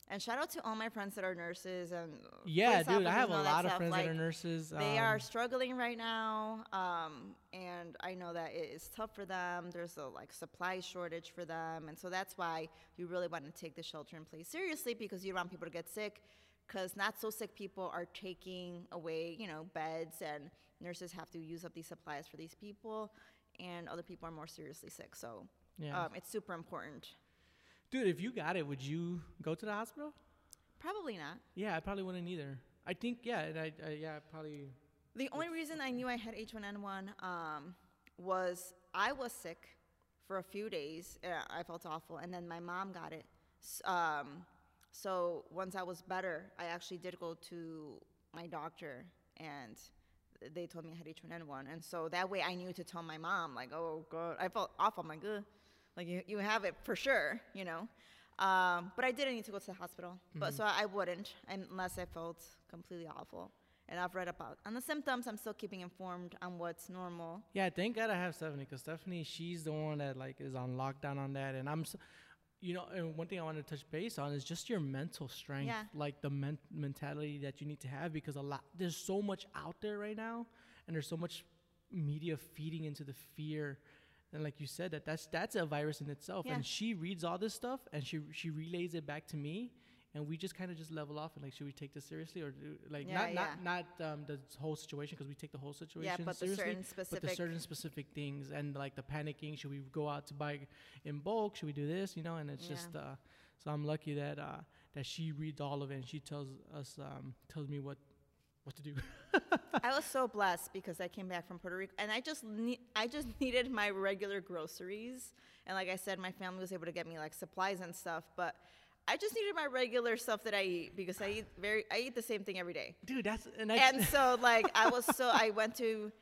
[0.08, 2.12] and shout out to all my friends that are nurses and
[2.44, 4.70] yeah, dude, I have a lot of friends Like, that are nurses.
[4.70, 9.24] They are um, struggling right now, um, and I know that it is tough for
[9.24, 9.70] them.
[9.72, 13.52] There's a like supply shortage for them, and so that's why you really want to
[13.52, 16.22] take the shelter in place seriously because you don't want people to get sick,
[16.66, 21.38] because not so sick people are taking away, you know, beds and nurses have to
[21.38, 23.12] use up these supplies for these people,
[23.60, 25.14] and other people are more seriously sick.
[25.14, 25.46] So
[25.78, 26.04] Yeah.
[26.04, 27.08] um, it's super important.
[27.92, 30.14] Dude, if you got it, would you go to the hospital?
[30.80, 31.36] Probably not.
[31.54, 32.58] Yeah, I probably wouldn't either.
[32.86, 34.70] I think yeah, and I, I yeah, I probably
[35.14, 37.74] The only reason I knew I had H1N1 um,
[38.16, 39.68] was I was sick
[40.26, 41.18] for a few days.
[41.22, 43.26] Uh, I felt awful, and then my mom got it.
[43.84, 44.46] Um,
[44.90, 48.00] so once I was better, I actually did go to
[48.34, 49.04] my doctor,
[49.36, 49.76] and
[50.54, 53.18] they told me I had H1N1, and so that way I knew to tell my
[53.18, 55.02] mom, like, oh god, I felt awful.
[55.02, 55.44] I'm like, Ugh.
[55.96, 57.88] Like you, you have it for sure, you know.
[58.38, 61.98] Um, but I didn't need to go to the hospital, but so I wouldn't unless
[61.98, 63.50] I felt completely awful.
[63.88, 65.26] And I've read about on the symptoms.
[65.26, 67.42] I'm still keeping informed on what's normal.
[67.52, 70.76] Yeah, thank God I have Stephanie because Stephanie, she's the one that like is on
[70.76, 71.94] lockdown on that, and I'm, s
[72.60, 75.28] you know, and one thing I want to touch base on is just your mental
[75.28, 75.82] strength, Yeah.
[75.94, 79.46] like the men- mentality that you need to have because a lot there's so much
[79.54, 80.46] out there right now,
[80.86, 81.44] and there's so much
[81.90, 83.78] media feeding into the fear.
[84.32, 86.46] And like you said, that that's that's a virus in itself.
[86.46, 86.54] Yeah.
[86.54, 89.72] And she reads all this stuff and she she relays it back to me,
[90.14, 92.40] and we just kind of just level off and like, should we take this seriously
[92.40, 93.46] or do, like Yeah, not yeah.
[93.62, 96.46] not not um, the whole situation because we take the whole situation yeah, but the
[96.46, 99.58] seriously, certain but the specific- certain specific things and like the panicking.
[99.58, 100.60] Should we go out to buy
[101.04, 101.56] in bulk?
[101.56, 102.16] Should we do this?
[102.16, 103.16] You know, and it's just uh,
[103.62, 104.60] so I'm lucky that uh,
[104.94, 107.98] that she reads all of it and she tells us um, tells me what
[108.64, 108.94] what to do.
[109.82, 112.80] I was so blessed because I came back from Puerto Rico and I just ne-
[112.94, 115.32] I just needed my regular groceries.
[115.66, 118.24] And like I said, my family was able to get me like supplies and stuff,
[118.36, 118.56] but
[119.08, 122.14] I just needed my regular stuff that I eat because I eat very I eat
[122.14, 122.94] the same thing every day.
[123.04, 126.12] Dude, that's and I And so like I was so I went to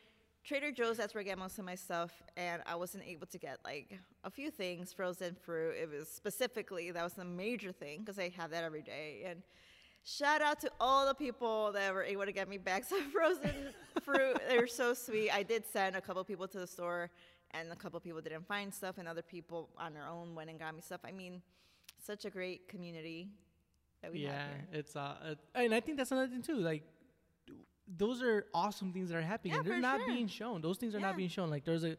[0.43, 3.39] Trader Joe's, that's where I get most of my stuff, and I wasn't able to
[3.39, 5.75] get like a few things, frozen fruit.
[5.81, 9.25] It was specifically that was the major thing because I have that every day.
[9.27, 9.43] And
[10.05, 13.53] shout out to all the people that were able to get me bags of frozen
[14.03, 14.39] fruit.
[14.49, 15.31] They were so sweet.
[15.31, 17.11] I did send a couple people to the store,
[17.53, 20.59] and a couple people didn't find stuff, and other people on their own went and
[20.59, 21.01] got me stuff.
[21.05, 21.43] I mean,
[22.05, 23.29] such a great community
[24.03, 24.67] that we yeah, have here.
[24.73, 26.57] it's uh, uh, and I think that's another thing too.
[26.57, 26.83] Like,
[27.87, 30.07] those are awesome things that are happening, Yeah, and they're not sure.
[30.09, 30.61] being shown.
[30.63, 31.07] Those things are Yeah.
[31.09, 31.51] not being shown.
[31.51, 31.97] Like, there's a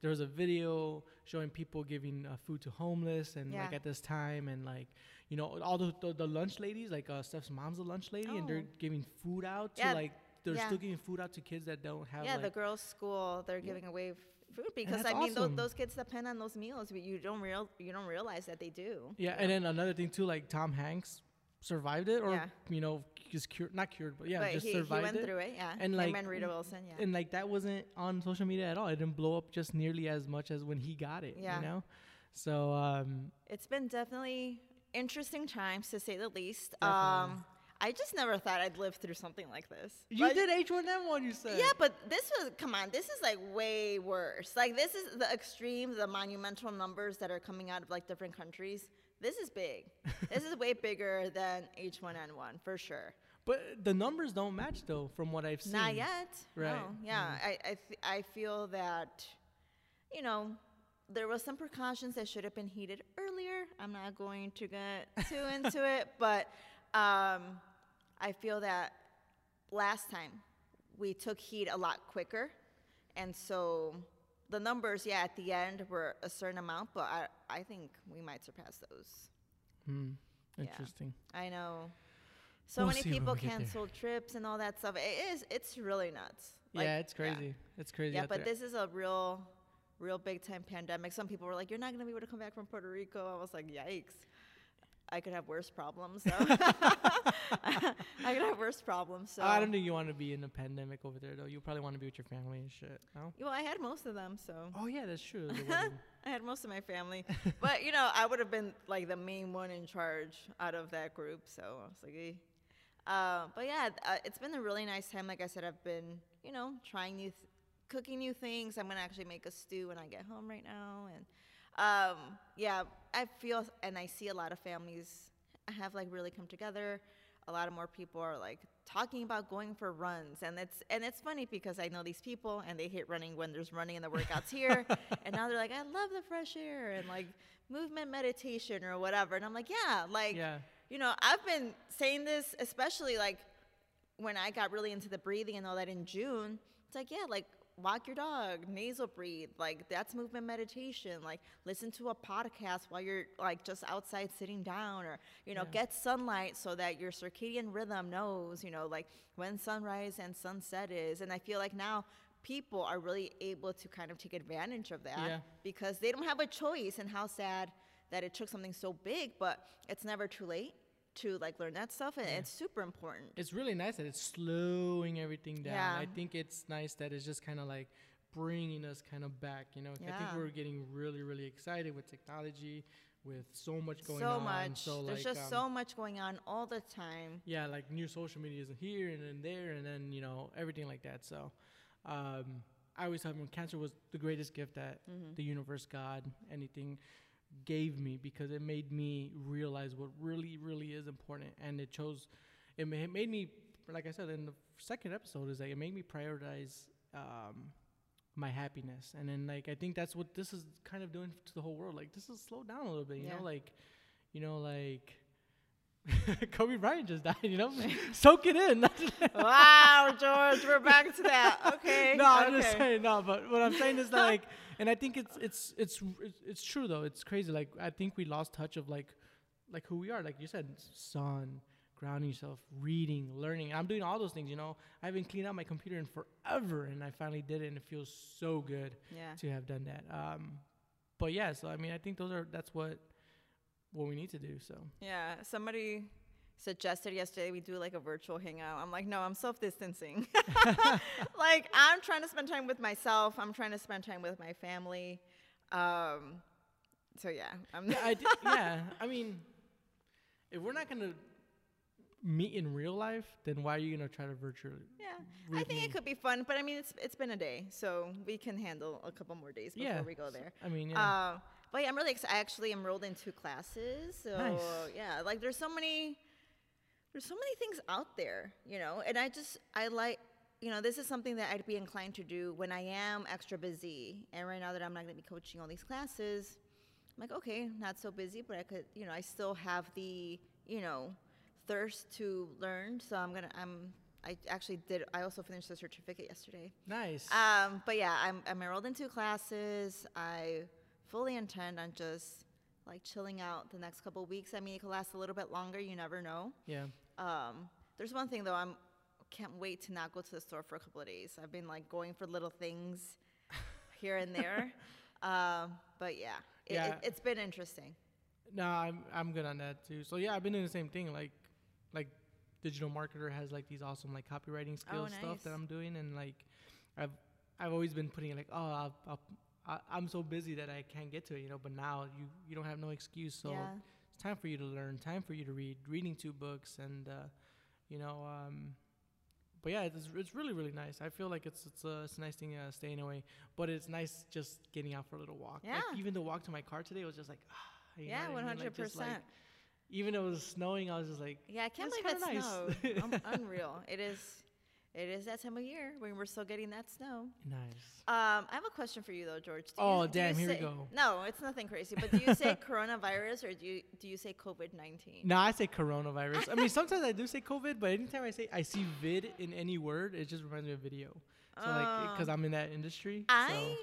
[0.00, 4.48] there's a video showing people giving uh, food to homeless, and like at this time,
[4.48, 4.88] and like
[5.32, 8.32] you know all the the, the lunch ladies, like uh, Steph's mom's a lunch lady,
[8.38, 8.78] and they're Oh.
[8.84, 10.12] giving food out to Yeah, like
[10.44, 10.66] they're yeah.
[10.68, 13.60] still giving food out to kids that don't have Yeah, like the girls' school they're
[13.70, 14.16] giving away f-
[14.56, 15.56] food because I mean awesome.
[15.56, 18.58] those, those kids depend on those meals, but you don't real you don't realize that
[18.64, 18.94] they do.
[19.26, 21.22] Yeah, and then another thing too, like Tom Hanks
[21.60, 22.46] survived it, or Yeah.
[22.68, 22.94] you know,
[23.30, 25.24] just cured, not cured, but yeah, but just he, he survived went it.
[25.24, 25.72] through it, yeah.
[25.82, 27.02] And like, and Rita Wilson, yeah.
[27.02, 28.88] and like that wasn't on social media at all.
[28.88, 31.36] It didn't blow up just nearly as much as when he got it.
[31.38, 31.56] Yeah.
[31.56, 31.84] You know,
[32.34, 34.60] so um, it's been definitely
[34.94, 36.74] interesting times to say the least.
[36.80, 37.32] Definitely.
[37.34, 37.44] Um,
[37.80, 39.92] I just never thought I'd live through something like this.
[40.08, 41.24] you Like- did H1N1.
[41.24, 41.58] You said.
[41.58, 42.90] Yeah, but this was come on.
[42.90, 44.52] This is like way worse.
[44.56, 48.36] Like this is the extreme, the monumental numbers that are coming out of like different
[48.36, 48.88] countries.
[49.20, 49.86] This is big.
[50.30, 53.14] this is way bigger than H1N1 for sure.
[53.44, 55.72] But the numbers don't match though, from what I've seen.
[55.72, 56.28] Not yet.
[56.54, 56.74] Right.
[56.76, 56.96] No.
[57.02, 57.36] Yeah.
[57.44, 59.26] I I, th- I feel that,
[60.14, 60.52] you know,
[61.08, 63.64] there was some precautions that should have been heeded earlier.
[63.78, 66.48] I'm not going to get too into it, but
[66.94, 67.42] um,
[68.20, 68.92] I feel that
[69.70, 70.32] last time
[70.98, 72.50] we took heed a lot quicker,
[73.16, 73.96] and so
[74.50, 78.20] the numbers, yeah, at the end were a certain amount, but I I think we
[78.22, 79.08] might surpass those.
[79.86, 80.10] Hmm.
[80.58, 80.64] Yeah.
[80.64, 81.12] Interesting.
[81.34, 81.90] I know.
[82.66, 83.58] So We'll many people we get there.
[83.58, 84.96] canceled trips and all that stuff.
[84.96, 85.44] It is.
[85.50, 86.54] It's really nuts.
[86.72, 87.54] yeah, it's crazy.
[87.76, 88.14] It's crazy.
[88.14, 88.54] Yeah, but there.
[88.54, 89.40] this is a real,
[90.02, 91.12] real big time pandemic.
[91.12, 93.26] Some people were like, "You're not gonna be able to come back from Puerto Rico."
[93.26, 94.26] I was like, "Yikes."
[95.12, 96.22] I could have worse problems.
[96.22, 97.94] So I
[98.34, 99.30] could have worse problems.
[99.30, 101.44] So I don't think you want to be in a pandemic over there though.
[101.44, 102.98] You probably want to be with your family and shit.
[103.14, 103.32] No.
[103.38, 105.50] Well, I had most of them, so Oh yeah, that's true.
[106.24, 107.26] I had most of my family.
[107.60, 110.90] but you know, I would have been like the main one in charge out of
[110.92, 111.42] that group.
[111.46, 112.32] So I was like, eh.
[113.06, 115.26] uh, but yeah, uh, it's been a really nice time.
[115.26, 117.51] Like I said, I've been, you know, trying new, th-
[117.92, 118.78] cooking new things.
[118.78, 121.24] I'm gonna actually make a stew when I get home right now, and
[121.76, 122.16] um,
[122.56, 122.82] yeah,
[123.14, 125.08] I feel and I see a lot of families
[125.78, 127.00] have like really come together.
[127.48, 131.04] A lot of more people are like talking about going for runs, and it's and
[131.04, 134.02] it's funny because I know these people and they hate running when there's running in
[134.02, 134.86] the workouts here,
[135.24, 137.26] and now they're like, I love the fresh air and like
[137.70, 140.58] movement meditation or whatever, and I'm like, yeah, like Yeah.
[140.88, 143.38] you know, I've been saying this, especially like
[144.18, 146.58] when I got really into the breathing and all that in June.
[146.86, 151.22] It's like, yeah, like walk your dog, nasal breathe, like that's movement meditation.
[151.22, 155.62] Like listen to a podcast while you're like just outside sitting down, or you know,
[155.64, 155.70] Yeah.
[155.82, 159.06] get sunlight so that your circadian rhythm knows, you know, like
[159.36, 161.20] when sunrise and sunset is.
[161.22, 162.04] And I feel like now
[162.42, 165.40] people are really able to kind of take advantage of that Yeah.
[165.62, 166.98] because they don't have a choice.
[166.98, 167.70] And how sad
[168.10, 170.74] that it took something so big, but it's never too late
[171.16, 173.30] to like learn that stuff, and it's super important.
[173.36, 175.74] it's really nice that it's slowing everything down.
[175.74, 175.96] Yeah.
[175.98, 177.88] I think it's nice that it's just kind of like
[178.34, 179.66] bringing us kind of back.
[179.74, 182.84] You know, I think we're getting really, really excited with technology,
[183.24, 184.28] with so much going on.
[184.28, 184.44] so on.
[184.44, 184.82] much.
[184.82, 187.42] So There's like, just um, so much going on all the time.
[187.44, 190.86] yeah, like new social media is here and then there and then you know everything
[190.86, 191.24] like that.
[191.24, 191.52] So,
[192.06, 192.44] um,
[192.96, 195.34] I always thought when cancer was the greatest gift that Mm-hmm.
[195.36, 196.98] the universe, God, anything
[197.64, 202.28] gave me because it made me realize what really, really is important, and it chose.
[202.76, 203.48] It, it made me,
[203.92, 206.74] like I said in the second episode, is like it made me prioritize.
[207.14, 207.72] Um,
[208.34, 211.52] my happiness and then like i think that's what this is kind of doing to
[211.52, 213.36] the whole world like this is slow down a little bit you Yeah.
[213.36, 213.72] know like
[214.32, 215.12] you know like
[216.52, 217.72] Kobe Bryant just died, you know?
[218.12, 218.80] Soak it in.
[219.34, 221.58] wow, George, we're back to that.
[221.74, 222.14] Okay.
[222.16, 222.62] no, I'm okay.
[222.62, 224.42] just saying no, but what I'm saying is that like
[224.78, 227.02] and I think it's it's it's it's, it's true though.
[227.02, 227.52] It's crazy.
[227.52, 229.14] Like I think we lost touch of like
[229.72, 230.22] like who we are.
[230.22, 231.60] Like you said, sun,
[231.94, 233.72] grounding yourself, reading, learning.
[233.72, 234.76] I'm doing all those things, you know.
[235.02, 237.84] I haven't cleaned out my computer in forever and I finally did it and it
[237.88, 239.34] feels so good Yeah.
[239.40, 240.04] to have done that.
[240.12, 240.58] Um
[241.18, 242.98] but yeah, so I mean I think those are that's what
[243.92, 244.58] what we need to do.
[244.66, 245.34] So Yeah.
[245.42, 246.04] Somebody
[246.56, 248.78] suggested yesterday we do like a virtual hangout.
[248.80, 250.26] I'm like, no, I'm self distancing.
[251.38, 254.52] like, I'm trying to spend time with myself, I'm trying to spend time with my
[254.54, 255.20] family.
[255.72, 256.42] Um,
[257.18, 257.52] so, yeah.
[257.74, 258.80] I'm yeah, I d- yeah.
[259.00, 259.40] I mean,
[260.50, 261.12] if we're not gonna
[262.22, 264.76] meet in real life, then why are you gonna try to virtually?
[265.00, 267.66] Yeah, I think it could be fun, but I mean, it's it's been a day,
[267.70, 270.02] so we can handle a couple more days before Yeah.
[270.02, 270.52] we go there.
[270.64, 271.00] I mean, yeah.
[271.00, 271.38] Uh,
[271.72, 272.34] but yeah, I'm really excited.
[272.36, 274.60] I actually enrolled in two classes, so Nice.
[274.94, 276.16] yeah, like there's so many,
[277.12, 280.18] there's so many things out there, you know, and I just I like.
[280.64, 283.58] You know, this is something that I'd be inclined to do when I am extra
[283.58, 284.28] busy.
[284.32, 286.56] And right now that I'm not going to be coaching all these classes,
[287.16, 290.38] I'm like, okay, not so busy, but I could, you know, I still have the,
[290.68, 291.10] you know,
[291.66, 293.00] thirst to learn.
[293.00, 293.92] So I'm gonna, I'm,
[294.24, 295.02] I actually did.
[295.12, 296.72] I also finished the certificate yesterday.
[296.86, 297.26] nice.
[297.32, 300.06] Um, but yeah, I'm, I'm enrolled in two classes.
[300.14, 300.62] I
[301.12, 302.46] fully intend on just
[302.86, 304.54] like chilling out the next couple weeks.
[304.54, 305.78] I mean, it could last a little bit longer.
[305.78, 306.52] You never know.
[306.66, 306.86] yeah.
[307.18, 308.54] Um, there's one thing though.
[308.54, 308.74] I'm
[309.30, 311.38] can't wait to not go to the store for a couple of days.
[311.42, 313.16] I've been like going for little things
[314.00, 314.72] here and there.
[315.22, 316.32] um, but yeah,
[316.66, 316.86] it, Yeah.
[316.86, 317.94] It, it's been interesting.
[318.54, 320.04] No, I'm I'm good on that too.
[320.04, 321.12] So yeah, I've been doing the same thing.
[321.12, 321.30] Like,
[321.94, 322.08] like
[322.62, 325.52] digital marketer has like these awesome like copywriting skills stuff that.
[325.52, 326.34] I'm doing, and like,
[326.98, 327.10] I've
[327.58, 329.20] I've always been putting it like, oh, I'll, I'll,
[329.66, 331.58] I, I'm so busy that I can't get to it, you know.
[331.62, 333.34] But now you you don't have no excuse.
[333.34, 333.66] So yeah.
[334.14, 337.08] it's time for you to learn, time for you to read, reading two books, and
[337.08, 337.12] uh,
[337.88, 338.74] you know, um,
[339.62, 341.00] but yeah, it's it's really really nice.
[341.00, 343.22] I feel like it's it's a, it's a nice thing uh, staying away,
[343.56, 345.60] but it's nice just getting out for a little walk.
[345.64, 345.98] Like, Yeah.
[345.98, 347.54] even the walk to my car today was just like, ah,
[347.96, 349.18] Yeah, one hundred Like, like, percent.
[349.90, 352.40] even though it was snowing, I was just like, Yeah, I can't believe it kinda
[352.40, 352.76] snowed.
[352.82, 353.02] nice.
[353.02, 353.82] um, unreal.
[353.86, 354.18] It is.
[354.94, 357.26] It is that time of year when we're still getting that snow.
[357.48, 357.58] nice.
[358.08, 359.66] Um, I have a question for you though, George.
[359.68, 360.88] Do Oh, you, damn, you here we go.
[360.94, 361.96] No, it's nothing crazy.
[361.98, 365.22] But do you say coronavirus or do you do you say COVID nineteen?
[365.24, 366.50] No, I say coronavirus.
[366.50, 369.54] I mean, sometimes I do say COVID, but anytime I say I see vid in
[369.54, 371.08] any word, it just reminds me of video.
[371.62, 373.24] So like, because I'm in that industry.
[373.28, 373.76] I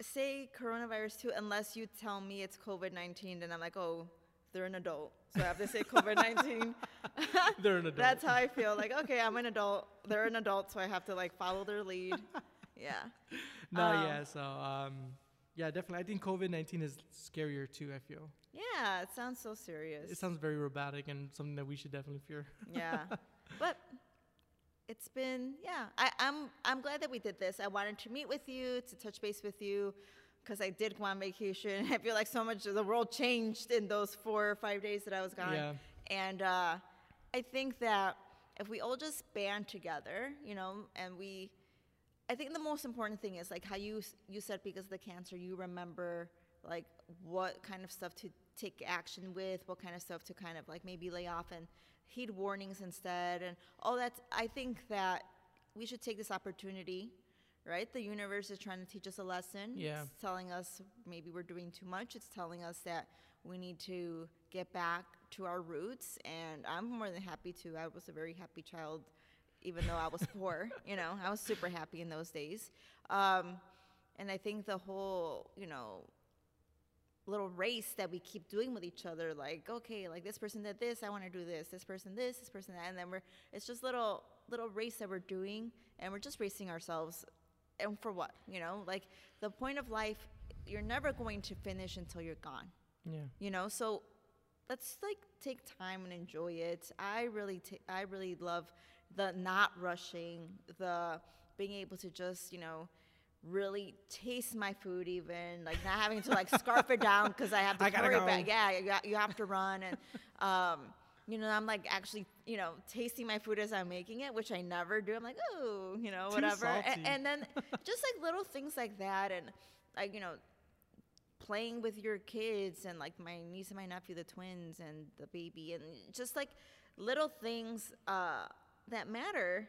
[0.00, 0.04] so.
[0.12, 3.38] say coronavirus too, unless you tell me it's COVID nineteen.
[3.38, 4.08] Then I'm like, oh,
[4.52, 6.74] they're an adult, so I have to say COVID nineteen.
[7.62, 7.96] They're an adult.
[7.96, 8.74] That's how I feel.
[8.76, 9.86] Like, okay, I'm an adult.
[10.08, 12.14] They're an adult, so I have to like follow their lead.
[12.74, 12.94] Yeah.
[13.70, 14.24] No, Um, yeah.
[14.24, 14.94] So, um,
[15.54, 15.98] yeah, definitely.
[15.98, 17.92] I think COVID nineteen is scarier too.
[17.94, 20.10] I feel Yeah, it sounds so serious.
[20.10, 22.46] it sounds very robotic and something that we should definitely fear.
[22.74, 23.00] yeah
[23.58, 23.76] but
[24.88, 28.28] it's been yeah I, i'm i'm glad that we did this i wanted to meet
[28.28, 29.94] with you to touch base with you
[30.42, 33.70] because i did go on vacation i feel like so much of the world changed
[33.70, 35.72] in those four or five days that i was gone Yeah.
[36.08, 36.76] and uh,
[37.34, 38.16] i think that
[38.60, 41.50] if we all just band together you know and we
[42.30, 44.96] I think the most important thing is like how you you said because of the
[44.96, 46.30] cancer you remember
[46.66, 46.86] like
[47.24, 50.66] what kind of stuff to take action with, what kind of stuff to kind of
[50.68, 51.66] like maybe lay off and
[52.06, 54.12] heed warnings instead and all that.
[54.30, 55.24] I think that
[55.74, 57.10] we should take this opportunity,
[57.66, 57.92] right?
[57.92, 59.72] The universe is trying to teach us a lesson.
[59.74, 60.02] Yeah.
[60.02, 62.16] It's telling us maybe we're doing too much.
[62.16, 63.06] It's telling us that
[63.44, 67.76] we need to get back to our roots and I'm more than happy to.
[67.76, 69.02] I was a very happy child
[69.62, 70.68] even though I was poor.
[70.86, 72.70] You know, I was super happy in those days.
[73.10, 73.56] Um,
[74.16, 76.04] and I think the whole, you know,
[77.26, 80.80] little race that we keep doing with each other, like, okay, like this person did
[80.80, 81.68] this, I want to do this.
[81.68, 83.22] This person this, this person that, and then we're
[83.52, 87.24] it's just little little race that we're doing, and we're just racing ourselves.
[87.82, 88.32] And for what?
[88.46, 89.02] You know, like
[89.40, 90.18] the point of life,
[90.66, 92.66] you're never going to finish until you're gone
[93.04, 93.22] Yeah.
[93.40, 94.02] you know so
[94.70, 98.72] let's like take time and enjoy it i really ta- i really love
[99.16, 101.20] the not rushing the
[101.58, 102.88] being able to just you know
[103.42, 107.58] really taste my food even like not having to like scarf it down because i
[107.58, 108.22] have to I worry go.
[108.22, 109.96] about yeah you, ha- you have to run and
[110.40, 110.80] um
[111.26, 114.50] you know i'm like actually you know tasting my food as i'm making it which
[114.50, 115.14] i never do.
[115.14, 116.66] I'm like oh you know whatever.
[116.66, 117.02] A- salty.
[117.04, 117.46] and then
[117.84, 119.46] just like little things like that and
[119.96, 120.32] like you know
[121.38, 125.26] playing with your kids and like my niece and my nephew the twins and the
[125.28, 125.82] baby and
[126.12, 126.50] just like
[126.96, 128.46] little things uh,
[128.88, 129.68] that matter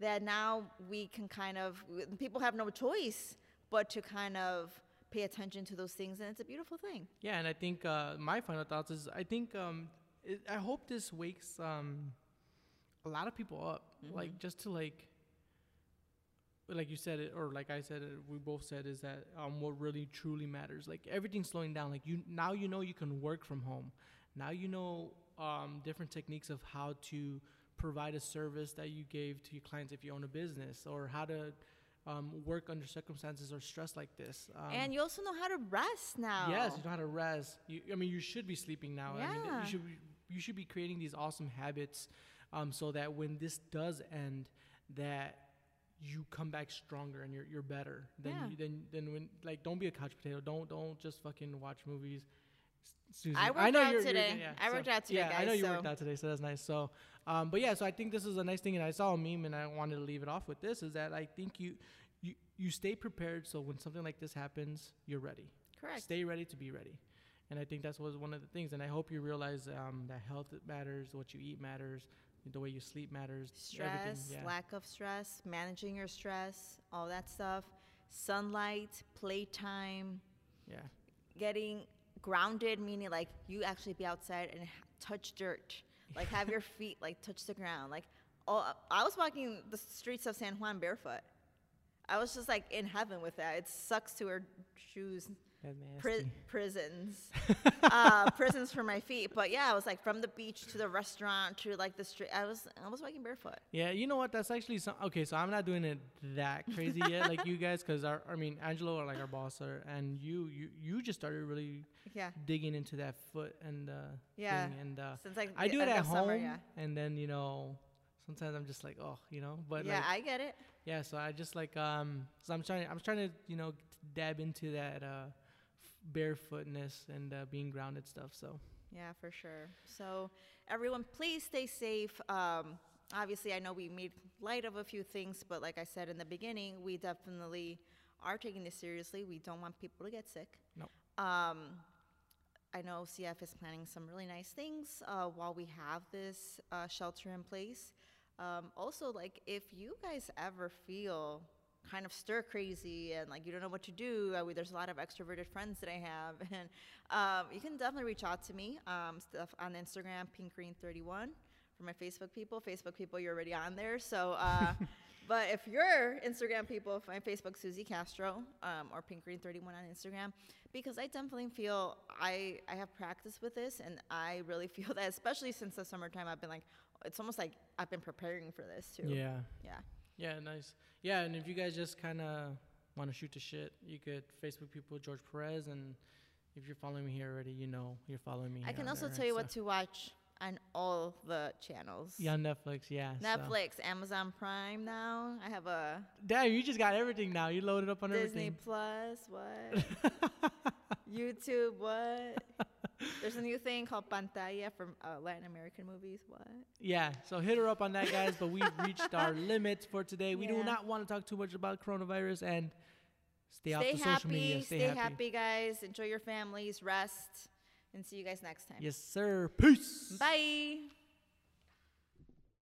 [0.00, 1.82] that now we can kind of
[2.18, 3.36] people have no choice
[3.70, 4.72] but to kind of
[5.10, 7.06] pay attention to those things and it's a beautiful thing.
[7.22, 9.88] Yeah, and I think uh, my final thoughts is I think um,
[10.24, 12.12] it, I hope this wakes um,
[13.04, 13.82] a lot of people up,
[14.12, 15.06] like just to like,
[16.68, 19.60] like you said it, or like I said it, we both said is that um,
[19.60, 20.88] what really truly matters.
[20.88, 21.90] Like everything's slowing down.
[21.90, 23.92] Like you now you know you can work from home.
[24.34, 27.40] Now you know um, different techniques of how to
[27.76, 31.10] provide a service that you gave to your clients if you own a business, or
[31.12, 31.52] how to
[32.06, 34.48] um, work under circumstances or stress like this.
[34.56, 37.58] Um, and you also know how to rest now Yes, you know how to rest.
[37.66, 39.14] You, I mean, you should be sleeping now.
[39.16, 39.60] I mean, Yeah.
[39.60, 39.92] you should be,
[40.28, 42.08] you should be creating these awesome habits,
[42.52, 44.48] um, so that when this does end,
[44.96, 45.38] that
[46.00, 48.48] you come back stronger and you're you're better than Yeah.
[48.48, 50.40] you, than than when like don't be a couch potato.
[50.40, 52.22] Don't don't just fucking watch movies.
[53.10, 54.38] Susan, I worked know out you're- you're- today.
[54.40, 56.28] yeah, I so- worked out today, Yeah, I know guys, you worked out today, so
[56.28, 56.60] that's nice.
[56.60, 56.90] So,
[57.28, 59.16] um, but yeah, so I think this is a nice thing, and I saw a
[59.16, 61.76] meme, and I wanted to leave it off with this: is that I think you
[62.22, 65.48] you you stay prepared, so when something like this happens, you're ready.
[65.80, 66.98] correct Stay ready to be ready.
[67.50, 68.72] And I think that's was one of the things.
[68.72, 72.02] And I hope you realize um, that health matters, what you eat matters,
[72.52, 73.50] the way you sleep matters.
[73.54, 74.44] stress, Yeah.
[74.44, 77.64] lack of stress, managing your stress, all that stuff.
[78.10, 80.20] Sunlight, playtime,
[80.70, 80.76] yeah.
[81.38, 81.82] getting
[82.22, 84.68] grounded, meaning like you actually be outside and
[85.00, 85.74] touch dirt,
[86.14, 87.90] like have your feet like touch the ground.
[87.90, 88.04] Like,
[88.46, 91.20] oh, I was walking the streets of San Juan barefoot.
[92.08, 93.56] I was just like in heaven with that.
[93.56, 94.42] It sucks to wear
[94.92, 95.28] shoes,
[95.98, 97.30] pri- prisons,
[97.82, 99.30] uh, prisons for my feet.
[99.34, 102.28] But yeah, I was like from the beach to the restaurant to like the street.
[102.34, 103.58] I was I was walking barefoot.
[103.72, 104.32] Yeah, you know what?
[104.32, 104.94] That's actually some.
[105.04, 105.98] Okay, so I'm not doing it
[106.36, 109.60] that crazy yet, like you guys, because our, I mean, Angelo, are like our boss,
[109.60, 112.30] are, and you, you, you just started really Yeah.
[112.46, 113.92] digging into that foot and uh,
[114.36, 114.66] Yeah.
[114.66, 116.56] thing, and uh, Since like I do it at home, summer, yeah.
[116.76, 117.78] and then you know,
[118.26, 120.54] sometimes I'm just like, oh, you know, but yeah, like, I get it.
[120.84, 123.72] Yeah, so I just like um, so I'm trying, I'm trying to you know
[124.14, 125.26] dab into that uh,
[126.12, 128.30] barefootness and uh, being grounded stuff.
[128.32, 128.60] So
[128.92, 129.70] Yeah, for sure.
[129.84, 130.30] So,
[130.68, 132.20] everyone, please stay safe.
[132.28, 132.78] Um,
[133.12, 136.16] obviously, I know we made light of a few things, but like I said in
[136.16, 137.78] the beginning, we definitely
[138.22, 139.24] are taking this seriously.
[139.24, 140.58] We don't want people to get sick.
[140.76, 140.90] Nope.
[141.18, 141.58] Um,
[142.72, 146.86] I know CF is planning some really nice things uh, while we have this uh,
[146.88, 147.92] shelter in place.
[148.38, 151.42] Um, also, like if you guys ever feel
[151.90, 154.72] kind of stir crazy and like you don't know what to do, I mean, there's
[154.72, 156.68] a lot of extroverted friends that I have, and
[157.10, 158.78] um, you can definitely reach out to me.
[158.86, 161.28] Um, stuff on Instagram, pinkgreen31
[161.76, 162.60] for my Facebook people.
[162.60, 164.36] Facebook people, you're already on there, so.
[164.38, 164.74] Uh,
[165.26, 169.80] But if you're Instagram people, find Facebook Susie Castro um, or Pink Green 31 on
[169.92, 170.32] Instagram,
[170.72, 175.08] because I definitely feel I I have practice with this, and I really feel that,
[175.08, 176.64] especially since the summertime, I've been like,
[177.04, 179.04] it's almost like I've been preparing for this too.
[179.08, 179.78] yeah, Yeah.
[180.18, 180.74] yeah, nice.
[181.02, 182.56] Yeah, and if you guys just kind of
[182.96, 185.94] want to shoot the shit, you could Facebook people George Perez, and
[186.56, 188.62] if you're following me here already, you know you're following me.
[188.66, 192.14] I can also tell you so- what to watch on all the channels.
[192.18, 192.82] Yeah, Netflix.
[192.88, 193.14] Yeah.
[193.20, 195.36] so- Netflix, Amazon Prime now.
[195.44, 197.48] I have a Damn, you just got everything now.
[197.48, 198.50] You loaded up on Disney everything.
[198.52, 199.18] Disney Plus.
[199.28, 200.52] What?
[201.12, 201.78] YouTube.
[201.78, 202.42] What?
[203.20, 206.20] There's a new thing called Pantaya from uh, Latin American movies.
[206.28, 206.46] What?
[206.80, 208.34] Yeah, so hit her up on that, guys.
[208.38, 210.34] But we've reached our limits for today.
[210.34, 212.70] We do not want to talk too much about coronavirus and
[213.50, 214.02] stay, off the happy.
[214.14, 214.62] social media.
[214.62, 215.30] Stay, happy.
[215.30, 215.82] guys.
[215.82, 216.82] Enjoy your families.
[216.82, 217.48] Rest.
[217.94, 218.78] And see you guys next time.
[218.80, 219.48] Yes, sir.
[219.56, 220.16] Peace.
[220.18, 220.78] Bye.